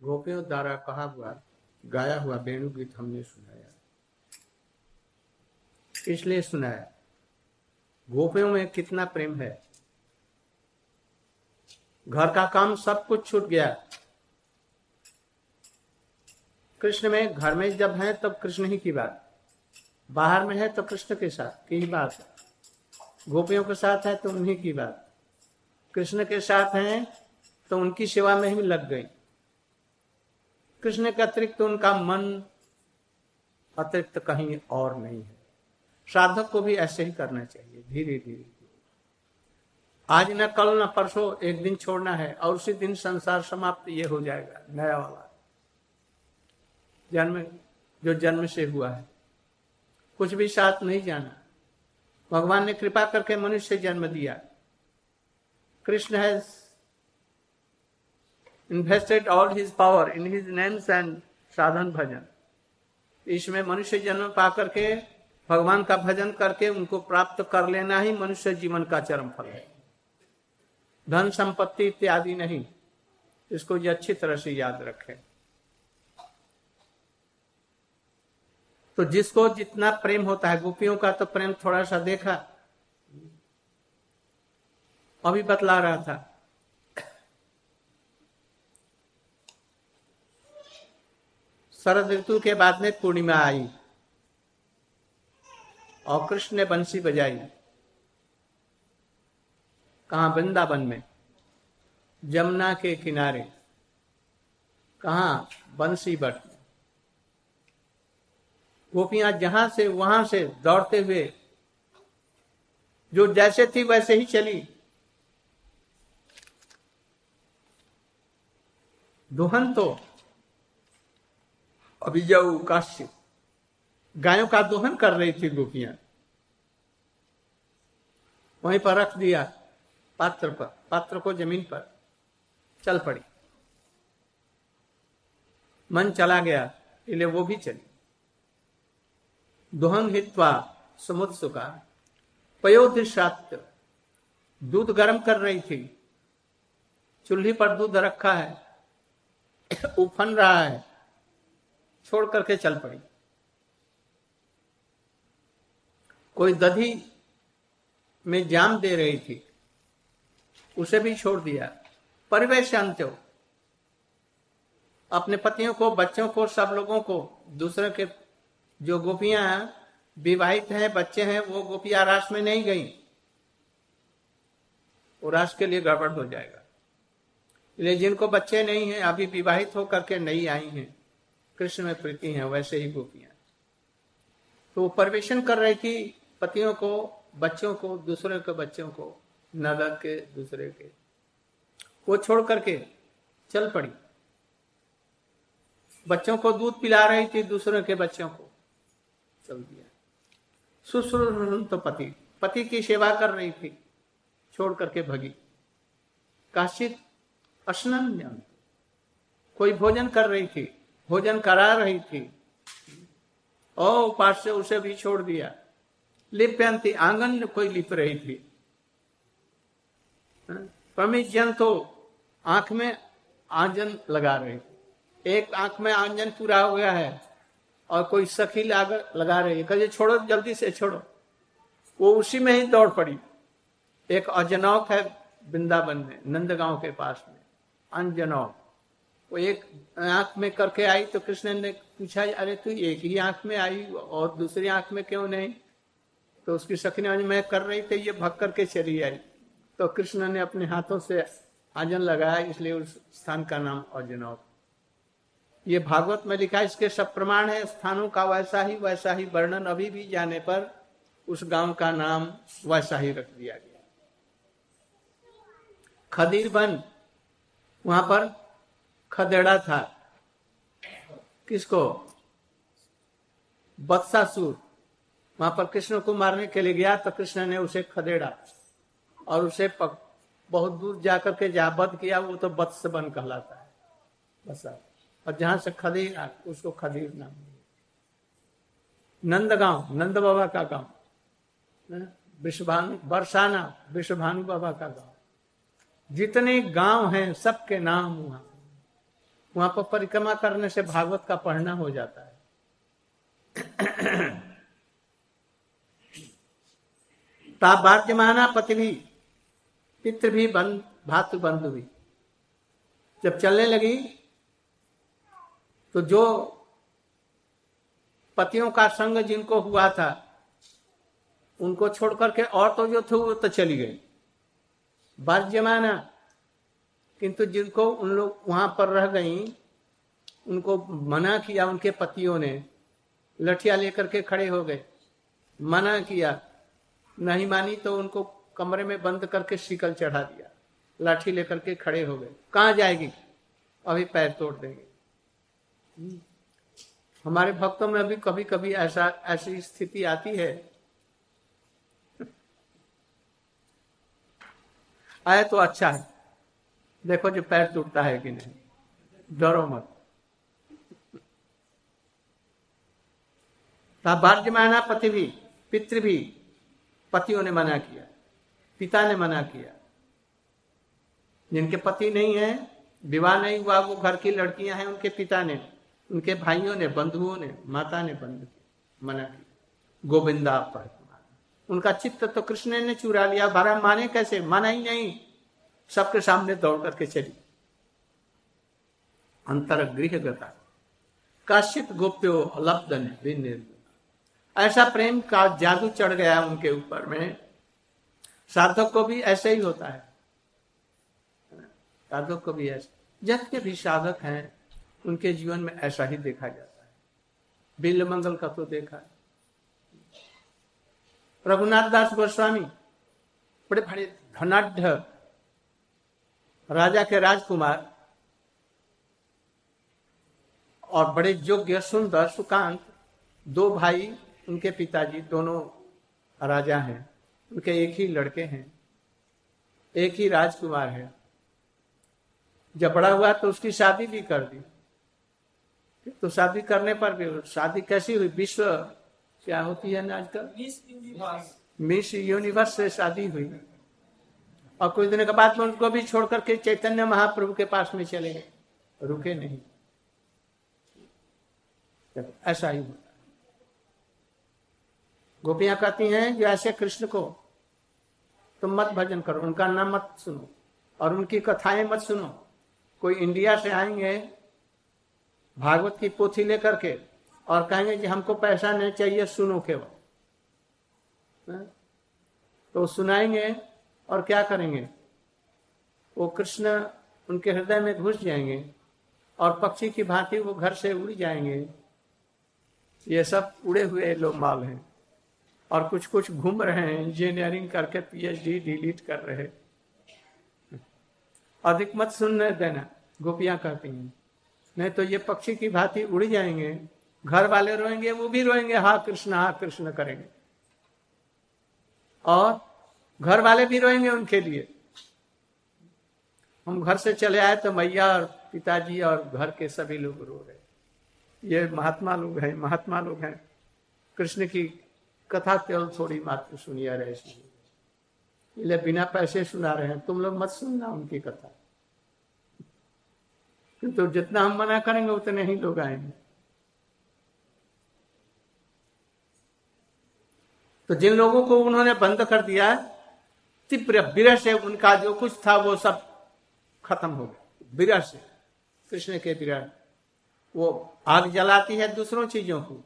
[0.01, 1.41] गोपियों द्वारा कहा हुआ,
[1.85, 3.67] गाया हुआ वेणु गीत हमने सुनाया।
[6.07, 6.91] इसलिए सुनाया,
[8.09, 9.51] गोपियों में कितना प्रेम है।
[12.09, 13.67] घर का काम सब कुछ छूट गया।
[16.81, 19.39] कृष्ण में घर में जब है तब कृष्ण ही की बात।
[20.11, 22.17] बाहर में है तो कृष्ण के साथ की बात।
[23.29, 25.05] गोपियों के साथ है तो उन्हीं की बात।
[25.93, 27.05] कृष्ण के साथ हैं
[27.71, 29.03] तो उनकी सेवा में ही लग गई।
[30.83, 32.43] कृष्ण के अतिरिक्त तो उनका मन
[33.77, 35.37] अतिरिक्त तो कहीं और नहीं है।
[36.07, 38.45] साधक को भी ऐसे ही करना चाहिए धीरे धीरे
[40.09, 44.03] आज न कल न परसों एक दिन छोड़ना है और उसी दिन संसार समाप्त ये
[44.03, 45.25] हो जाएगा, नया वाला।
[47.13, 47.43] जन्म,
[48.03, 49.05] जो जन्म से हुआ है।
[50.17, 51.37] कुछ भी साथ नहीं जाना।
[52.31, 54.39] भगवान ने कृपा करके मनुष्य जन्म दिया।
[55.89, 56.69] Krishna has
[58.69, 61.21] invested all his power in his names and
[61.55, 62.25] साधन भजन
[63.27, 64.95] इसमें मनुष्य जन्म पा करके
[65.49, 69.67] भगवान का भजन करके उनको प्राप्त कर लेना ही मनुष्य जीवन का चरम फल है।
[71.09, 72.65] धन संपत्ति इत्यादि नहीं।
[73.51, 75.15] इसको ये अच्छी तरह से याद रखें।
[78.97, 82.58] तो जिसको जितना प्रेम होता है, गोपियों का तो प्रेम थोड़ा सा देखा।
[85.23, 86.25] अभी बतला रहा था।
[91.73, 93.67] शरद ऋतु के बाद में पूर्णिमा आई
[96.07, 97.39] और कृष्ण ने बंसी बजाई।
[100.09, 100.27] कहा?
[100.27, 101.03] वृंदावन में,
[102.25, 103.51] जमुना के किनारे।
[105.01, 105.47] कहा?
[105.75, 106.33] बंसी बट।
[108.95, 111.33] गोपियाँ जहाँ से वहाँ से दौड़ते हुए,
[113.13, 114.67] जो जैसे थी वैसे ही चली।
[119.33, 119.99] दोहन तो
[122.01, 123.09] अभिजऊ काश्य।
[124.17, 125.93] गायों का दोहन कर रही थी गोपियाँ।
[128.63, 129.43] वहीं पर रख दिया
[130.19, 131.99] पात्र पर, पात्र को ज़मीन पर।
[132.83, 133.21] चल पड़ी।
[135.91, 136.63] मन चला गया
[137.09, 137.85] इसलिए वो भी चली।
[139.75, 140.51] दोहन हित्वा
[140.99, 141.85] समुद्र सुखा
[142.63, 143.49] पयोधिशात
[144.63, 146.03] दूध गर्म कर रही थी।
[147.25, 148.68] चूल्ही पर दूध रखा है।
[149.99, 150.85] उफन रहा है,
[152.05, 152.99] छोड़ करके चल पड़ी।
[156.35, 157.13] कोई दधी
[158.27, 159.47] में जाम दे रही थी,
[160.77, 161.77] उसे भी छोड़ दिया।
[162.31, 163.17] परिवेश अंत्यो।
[165.11, 168.07] अपने पतियों को, बच्चों को, सब लोगों को, दूसरे के
[168.81, 169.75] जो गोपियाँ
[170.17, 172.85] विवाहित हैं, बच्चे हैं, वो गोपियाँ रास में नहीं गई।
[175.23, 176.68] वो रास के लिए गड़बड़ हो जाएगा।
[177.79, 180.95] इसलिए जिनको बच्चे नहीं हैं, अभी विवाहित होकर के नहीं आई हैं।
[181.57, 183.31] कृष्ण में प्रीति हैं, वैसे ही गोपियाँ।
[184.75, 184.89] तो वो
[185.41, 189.21] कर रही थी पतियों को, बच्चों को, दूसरे के बच्चों को
[189.55, 190.89] नगर के दूसरे के।
[192.09, 192.85] वो छोड़ करके
[193.51, 193.89] चल पड़ी।
[196.07, 198.51] बच्चों को दूध पिला रही थी, दूसरों के बच्चों को
[199.47, 199.85] चल दिया।
[200.83, 203.77] सुश्रुन तो पति पति की सेवा कर रही थी,
[204.53, 205.33] छोड़ करके भगी।
[206.53, 206.97] काशित
[207.71, 208.41] स्नान
[209.57, 210.63] कोई भोजन कर रही थी,
[211.09, 212.21] भोजन करा रही थी
[213.77, 215.53] ओ पास से उसे भी छोड़ दिया।
[216.33, 218.33] लिप्यंती आँगन कोई लिप रही थी।
[220.49, 221.69] परमिजन तो
[222.45, 222.97] आँख में
[223.51, 224.59] आंजन लगा रहे
[225.25, 227.21] एक आँख में आंजन पूरा हो गया है,
[227.89, 231.01] और कोई सखी लगा रही है। कहे, छोड़ो, जल्दी से छोड़ो।
[231.99, 233.17] वो उसी में ही दौड़ पड़ी।
[234.09, 235.01] एक अजनौक है
[235.45, 237.38] वृंदावन में, नंदगांव के पास में।
[237.91, 238.55] अनजनौक
[239.31, 239.63] वो एक
[239.99, 243.83] आँख में करके आई तो कृष्ण ने पूछा, अरे तू एक ही आँख में आई
[243.85, 245.53] और दूसरी आँख में क्यों नहीं?
[246.47, 249.19] तो उसकी सखी ने मैं कर रही थी, ये भग करके चली आई।
[249.79, 251.23] तो कृष्ण ने अपने हाथों से
[251.75, 254.45] आजन लगाया, इसलिए उस स्थान का नाम अजनौक
[255.65, 259.65] ये भागवत में लिखा इसके सब प्रमाण है, स्थानों का वैसा ही वैसा ही वर्णन
[259.65, 260.69] अभी भी जाने पर
[261.27, 262.27] उस गाँव का नाम
[262.65, 263.81] वैसा ही रख दिया गया।
[266.11, 266.81] खदीर बन
[267.89, 268.27] वहाँ पर
[269.11, 269.79] खदेड़ा था।
[271.47, 271.81] किसको?
[273.79, 274.57] बत्सासुर।
[275.39, 278.31] वहाँ पर कृष्ण को मारने के लिए गया तो कृष्ण ने उसे खदेड़ा
[279.27, 279.97] और उसे पक,
[280.51, 283.67] बहुत दूर जाकर के जहाँ बध किया वो तो बत्स बन कहलाता है।
[284.45, 284.71] बसा।
[285.25, 287.33] और जहाँ से खदीर उसको खदीर नाम
[289.23, 290.85] नंद गाँव नंद बाबा का गाँव।
[292.41, 293.61] विश्वभानु बरसाना
[293.91, 295.13] विश्वभानु बाबा का गाँव।
[296.11, 298.45] जितने गाँव हैं, सबके नाम वहाँ।
[299.55, 302.39] वहाँ पर परिक्रमा करने से भागवत का पढ़ना हो जाता है।
[307.61, 308.91] ताबाद्यमाना पति भी
[310.03, 311.83] पितृ भी बंद, भातु बंधु भी।
[313.23, 313.97] जब चलने लगी
[315.95, 316.21] तो जो
[318.37, 320.09] पतियों का संग जिनको हुआ था,
[321.59, 323.99] उनको छोड़ करके और तो जो थे, वो तो चली गई।
[325.19, 325.93] बात जमाना,
[327.21, 329.53] किंतु जिनको उन लोग वहाँ पर रह गई,
[330.47, 332.63] उनको मना किया उनके पतियों ने,
[333.39, 334.83] लठिया लेकर के खड़े हो गए।
[335.59, 336.39] मना किया,
[337.17, 338.23] नहीं मानी तो उनको
[338.57, 340.49] कमरे में बंद करके शिकल चढ़ा दिया,
[340.99, 343.09] लाठी लेकर के खड़े हो गए। कहा जाएगी?
[343.85, 346.17] अभी पैर तोड़ देंगे।
[347.25, 350.68] हमारे भक्तों में अभी कभी कभी ऐसा, ऐसी स्थिति आती है
[355.27, 356.13] आए तो अच्छा है।
[357.07, 358.51] देखो जो पैर टूटता है कि नहीं।
[359.31, 359.95] डरो मत।
[364.49, 365.33] माना पति भी,
[365.71, 366.41] पितृ भी,
[367.13, 368.03] पतियों ने मना किया,
[368.79, 369.73] पिता ने मना किया।
[371.53, 372.71] जिनके पति नहीं है,
[373.05, 375.73] विवाह नहीं हुआ, वो घर की लड़कियाँ हैं, उनके पिता ने,
[376.11, 378.47] उनके भाइयों ने, बंधुओं ने, माता ने बंद
[379.03, 379.57] मना किया।
[380.05, 380.98] गोविंदा पर।
[381.69, 384.39] उनका चित्त तो कृष्ण ने चुरा लिया बारह माने कैसे?
[384.39, 385.19] माना ही नहीं।
[385.89, 387.43] सबके सामने दौड़ करके चली।
[389.47, 390.61] अंतर गृह गता
[391.47, 393.65] काश्यप गोप्यो अलब्ध
[394.57, 397.37] ऐसा प्रेम का जादू चढ़ गया उनके ऊपर में।
[398.49, 400.13] साधक को भी ऐसे ही होता है।
[402.09, 402.89] साधक को भी ऐसे।
[403.23, 404.59] जितने भी साधक हैं,
[405.05, 406.91] उनके जीवन में ऐसा ही देखा जाता है।
[407.81, 409.18] बिल्ल मंगल का तो देखा है।
[411.47, 412.59] रघुनाथ दास गोस्वामी
[413.71, 414.79] बड़े बड़े धनाढ़
[416.71, 417.97] राजा के राजकुमार
[420.83, 422.85] और बड़े योग्य, सुंदर, सुकांत,
[423.47, 424.17] दो भाई,
[424.49, 425.59] उनके पिताजी दोनों
[426.47, 427.09] राजा हैं।
[427.51, 428.79] उनके एक ही लड़के हैं,
[429.95, 431.13] एक ही राजकुमार है।
[432.77, 434.61] जब बड़ा हुआ तो उसकी शादी भी कर दी।
[436.11, 438.27] तो शादी करने पर भी, शादी कैसी हुई?
[438.27, 438.91] विश्व
[439.45, 440.49] क्या होती है ना आजकल?
[441.79, 443.59] मिस यूनिवर्स से शादी हुई।
[444.81, 448.03] और कुछ दिन के बाद में उनको भी छोड़ करके चैतन्य महाप्रभु के पास में
[448.05, 448.49] चले गए।
[449.01, 449.57] रुके नहीं।
[452.45, 453.05] ऐसा ही होता
[455.43, 457.21] गोपियाँ कहती हैं जो ऐसे कृष्ण को
[458.61, 460.49] तुम मत भजन करो उनका नाम मत सुनो
[460.99, 462.27] और उनकी कथाएँ मत सुनो।
[463.01, 464.17] कोई इंडिया से आएँगे
[465.57, 466.91] भागवत की पोथी लेकर के
[467.49, 469.87] और कहेंगे कि हमको पैसा नहीं चाहिए, सुनो केवल।
[472.75, 473.55] तो सुनाएँगे
[474.09, 474.87] और क्या करेंगे?
[476.17, 476.69] वो कृष्ण
[477.29, 478.63] उनके हृदय में घुस जाएँगे
[479.39, 481.67] और पक्षी की भांति वो घर से उड़ जाएँगे।
[483.07, 484.85] ये सब उड़े हुए लोग माल हैं
[485.71, 489.47] और कुछ कुछ घूम रहे हैं इंजीनियरिंग करके पीएचडी डिलीट कर रहे
[491.63, 492.85] अधिक मत सुनने देना,
[493.21, 494.13] गोपियाँ कहती हैं।
[494.77, 498.97] नहीं तो ये पक्षी की भांति उड़ जाएँगे घर वाले रोएँगे, वो भी रोएँगे, हा
[498.97, 500.25] कृष्ण हा कृष्ण करेंगे।
[502.25, 502.59] और
[503.21, 504.75] घर वाले भी रोएँगे उनके लिए।
[506.67, 510.45] हम घर से चले आए तो मैया और पिताजी और घर के सभी लोग रो
[510.47, 510.57] रहे
[511.43, 513.49] ये महात्मा लोग हैं, महात्मा लोग हैं।
[514.17, 514.63] कृष्ण की
[515.31, 520.49] कथा केवल थोड़ी मात्र सुनिया रहे इसलिए बिना पैसे सुना रहे हैं, तुम लोग मत
[520.49, 521.55] सुनना उनकी कथा।
[523.83, 526.28] तो जितना हम मना करेंगे, उतने ही लोग आएँगे।
[530.89, 532.73] तो जिन लोगों को उन्होंने बंद कर दिया
[533.71, 536.01] तीव्र विरह से उनका जो कुछ था, वो सब
[536.85, 538.19] खत्म हो गया। विरह से,
[538.91, 539.69] कृष्ण के विरह
[540.55, 542.83] वो आग जलाती है दूसरों चीज़ों को,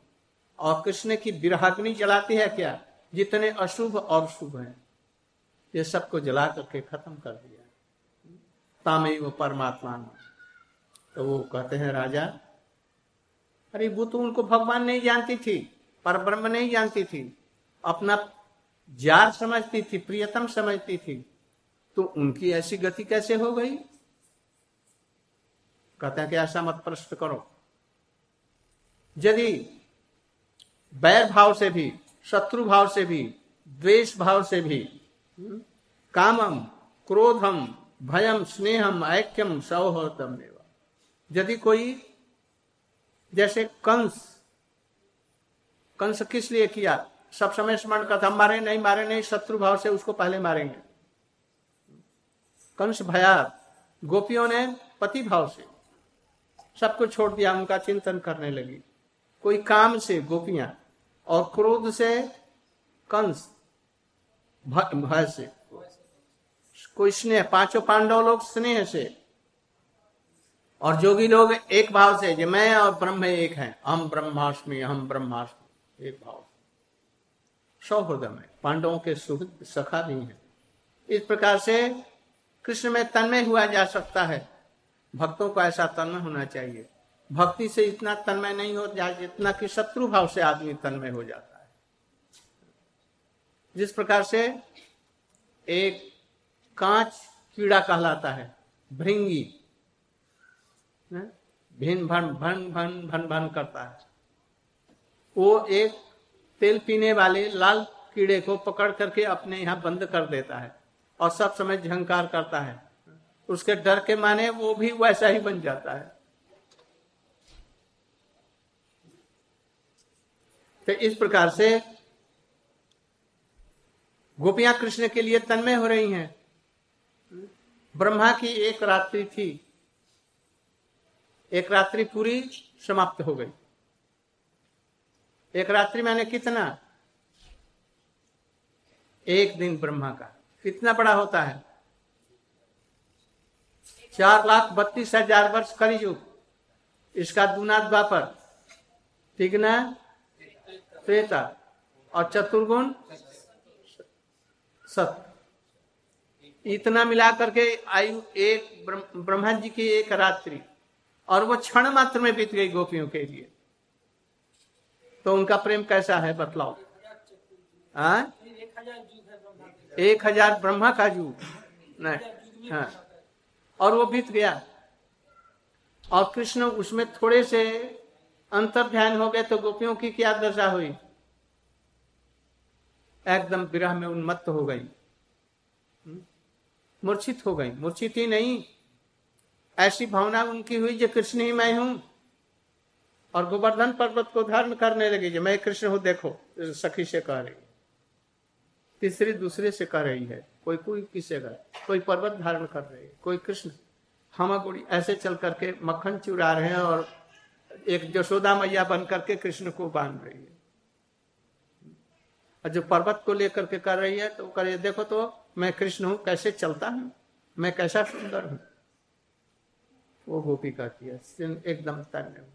[0.59, 2.79] और कृष्ण की विरहाग्नि जलाती है क्या?
[3.13, 4.75] जितने अशुभ और शुभ हैं,
[5.73, 7.61] ये सबको जला करके खत्म कर दिया
[8.85, 9.95] तामे वो परमात्मा
[11.15, 12.23] तो वो कहते हैं, राजा,
[13.73, 15.57] अरे वो तो उनको भगवान नहीं जानती थी,
[16.05, 17.23] पर ब्रह्म नहीं जानती थी।
[17.85, 18.17] अपना
[18.91, 21.15] जार समझती थी, प्रियतम समझती थी
[21.95, 23.75] तो उनकी ऐसी गति कैसे हो गई?
[25.99, 27.47] कहते हैं कि ऐसा मत प्रश्न करो।
[29.17, 29.51] यदि
[30.93, 31.93] बैर भाव से भी,
[32.25, 33.35] शत्रु भाव से भी,
[33.67, 34.79] द्वेष भाव से भी,
[36.13, 36.59] कामम,
[37.07, 37.67] क्रोधम,
[38.03, 40.37] भयम, स्नेहम, ऐक्यम सौहृदम
[41.31, 42.01] यदि कोई,
[43.33, 44.41] जैसे कंस
[45.99, 47.09] कंस किस लिए किया?
[47.33, 50.79] सब समय स्मरण करता मारे नहीं मारे नहीं, शत्रु भाव से उसको पहले मारेंगे।
[52.77, 53.59] कंस भया,
[54.05, 55.65] गोपियों ने पति भाव से
[56.79, 58.81] सबको छोड़ दिया, उनका चिंतन करने लगी।
[59.41, 60.79] कोई काम से गोपियाँ
[61.27, 62.31] और क्रोध से
[63.09, 63.49] कंस
[64.67, 65.49] भय से।
[66.95, 69.25] कोई स्नेह, पाँचों पांडव लोग स्नेह से।
[70.81, 75.07] और जोगी लोग एक भाव से जो मैं और ब्रह्म एक हैं, हम ब्रह्माष्टमी हम
[75.07, 76.42] ब्रह्माष्टमी एक भाव।
[77.89, 80.41] सौहृदय में पांडवों के सुख, सखा भी हैं।
[81.09, 82.03] इस प्रकार से
[82.65, 84.49] कृष्ण में तन्मय हुआ जा सकता है।
[85.15, 86.89] भक्तों को ऐसा तन्मय होना चाहिए।
[87.31, 91.23] भक्ति से इतना तन्मय नहीं हो जाए जितना कि शत्रु भाव से आदमी तन्मय हो
[91.23, 91.69] जाता है।
[93.77, 94.59] जिस प्रकार से
[95.69, 96.13] एक
[96.77, 97.13] कांच
[97.55, 98.55] कीड़ा कहलाता है,
[98.93, 99.59] भृंगी
[101.79, 103.97] भिन भन भन भन भन भन करता है।
[105.37, 106.12] वो एक
[106.63, 107.83] तेल पीने वाले लाल
[108.15, 110.75] कीड़े को पकड़ करके अपने यहाँ बंद कर देता है
[111.19, 112.81] और सब समय झंकार करता है।
[113.49, 116.11] उसके डर के माने वो भी वैसा ही बन जाता है।
[120.87, 121.67] तो इस प्रकार से
[124.37, 126.35] गोपियाँ कृष्ण के लिए तन्मय हो रही हैं।
[127.95, 129.49] ब्रह्मा की एक रात्रि थी।
[131.51, 132.41] एक रात्रि पूरी
[132.87, 133.51] समाप्त हो गई।
[135.53, 136.65] एक रात्रि मैंने कितना?
[139.27, 140.25] एक दिन ब्रह्मा का।
[140.65, 141.63] कितना बड़ा होता है?
[144.15, 146.17] चार लाख बत्तीस हज़ार वर्ष कलयुग।
[147.15, 148.25] इसका दूना द्वापर।
[149.39, 149.75] ठीक ना
[151.05, 151.41] त्रेता
[152.13, 152.93] और चतुर्गुण
[154.87, 155.19] सत।
[156.65, 158.85] इतना मिला करके आयु एक
[159.17, 160.61] ब्रह्मा जी की एक रात्रि।
[161.27, 163.49] और वो क्षण मात्र में बीत गई गोपियों के लिए।
[165.25, 166.75] तो उनका प्रेम कैसा है बतलाओ?
[167.95, 168.33] हाँ?
[169.99, 171.41] एक हज़ार ब्रह्मा का युग
[171.99, 172.89] नहीं हाँ।
[173.79, 174.61] और वो बीत गया।
[176.03, 177.63] और कृष्ण उसमें थोड़े से
[178.51, 180.93] अंतर ध्यान हो गए तो गोपियों की क्या दशा हुई?
[183.25, 186.21] एकदम विरह में उन्मत्त हो गई। हम्म?
[187.03, 188.63] मूर्छित हो गई। मूर्छित ही नहीं।
[189.77, 192.01] ऐसी भावना उनकी हुई जो कृष्ण ही मैं हूँ।
[193.33, 197.39] और गोवर्धन पर्वत को धर्म करने लगी जो। मैं कृष्ण हूँ, देखो, सखी से कह
[197.39, 197.53] रही
[199.01, 201.49] तीसरी, दूसरे से कह रही है। कोई कोई किसे का?
[201.87, 203.71] कोई पर्वत धारण कर रही है, कोई कृष्ण।
[204.33, 207.07] हम गुड़ी ऐसे चल करके मक्खन चुरा रहे हैं और
[207.87, 210.51] एक जशोदा मैया बन करके कृष्ण को बाँध रही है।
[212.65, 215.21] और जो पर्वत को लेकर के कर रही है तो करे देखो तो
[215.57, 217.11] मैं कृष्ण हूँ, कैसे चलता हूँ?
[217.57, 218.59] मैं कैसा सुंदर हूँ?
[220.27, 221.19] वो गोपी कहती है
[221.67, 222.45] एकदम तन्य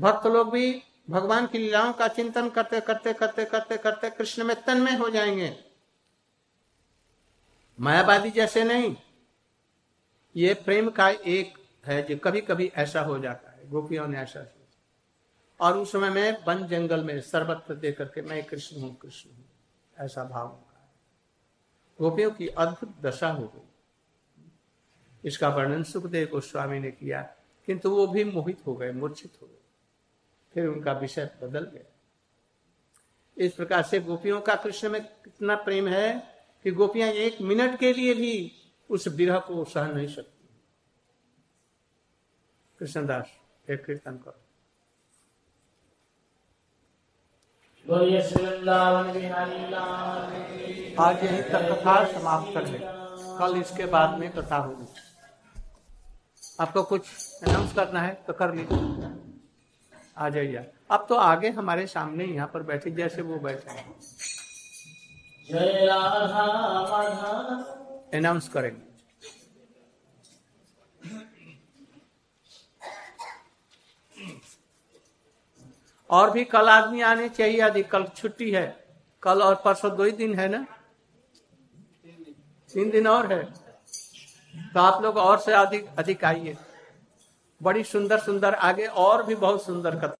[0.00, 4.64] भक्त लोग भी भगवान की लीलाओं का चिंतन करते करते करते करते करते कृष्ण में
[4.64, 5.64] तन्मय हो जाएँगे।
[7.80, 8.96] मायावादी जैसे नहीं।
[10.36, 11.54] ये प्रेम का एक
[11.86, 14.46] है जो कभी कभी ऐसा हो जाता है। गोपियों ने ऐसा
[15.60, 19.44] और उस समय में वन जंगल में सर्वत्र दे करके मैं कृष्ण हूँ कृष्ण हूँ।
[19.96, 20.92] ऐसा भाव होगा
[22.00, 23.68] गोपियों की अद्भुत दशा हो गई।
[25.24, 27.22] इसका वर्णन सुखदेव गोस्वामी ने किया,
[27.66, 29.59] किंतु वो भी मोहित हो गए, मूर्छित हो गए।
[30.54, 31.84] फिर उनका विषय बदल गया।
[33.36, 36.34] इस प्रकार से गोपियों का कृष्ण में कितना प्रेम है
[36.64, 38.52] कि गोपियाँ एक मिनट के लिए भी
[38.90, 40.48] उस विरह को सहन नहीं सकती।
[42.78, 43.30] कृष्णदास
[43.70, 44.40] एक कीर्तन करो।
[50.98, 52.78] आज यही तक कथा समाप्त कर ले।
[53.38, 54.86] कल इसके बाद में कथा होगी।
[56.60, 57.02] आपको कुछ
[57.42, 59.09] अनाउंस करना है तो कर लीजिए।
[60.20, 63.94] आ जाइए। अब तो आगे हमारे सामने यहाँ पर बैठे जैसे वो बैठे हैं।
[68.14, 68.88] अनाउंस करेंगे
[76.10, 78.66] और भी कल आदमी आने चाहिए यदि कल छुट्टी है।
[79.22, 80.64] कल और परसों दो ही दिन है ना?
[82.70, 83.42] तीन दिन और है।
[84.74, 86.56] तो आप लोग और से अधिक अधिक आइए।
[87.62, 90.16] बड़ी सुंदर सुंदर आगे और भी बहुत सुंदर कथा।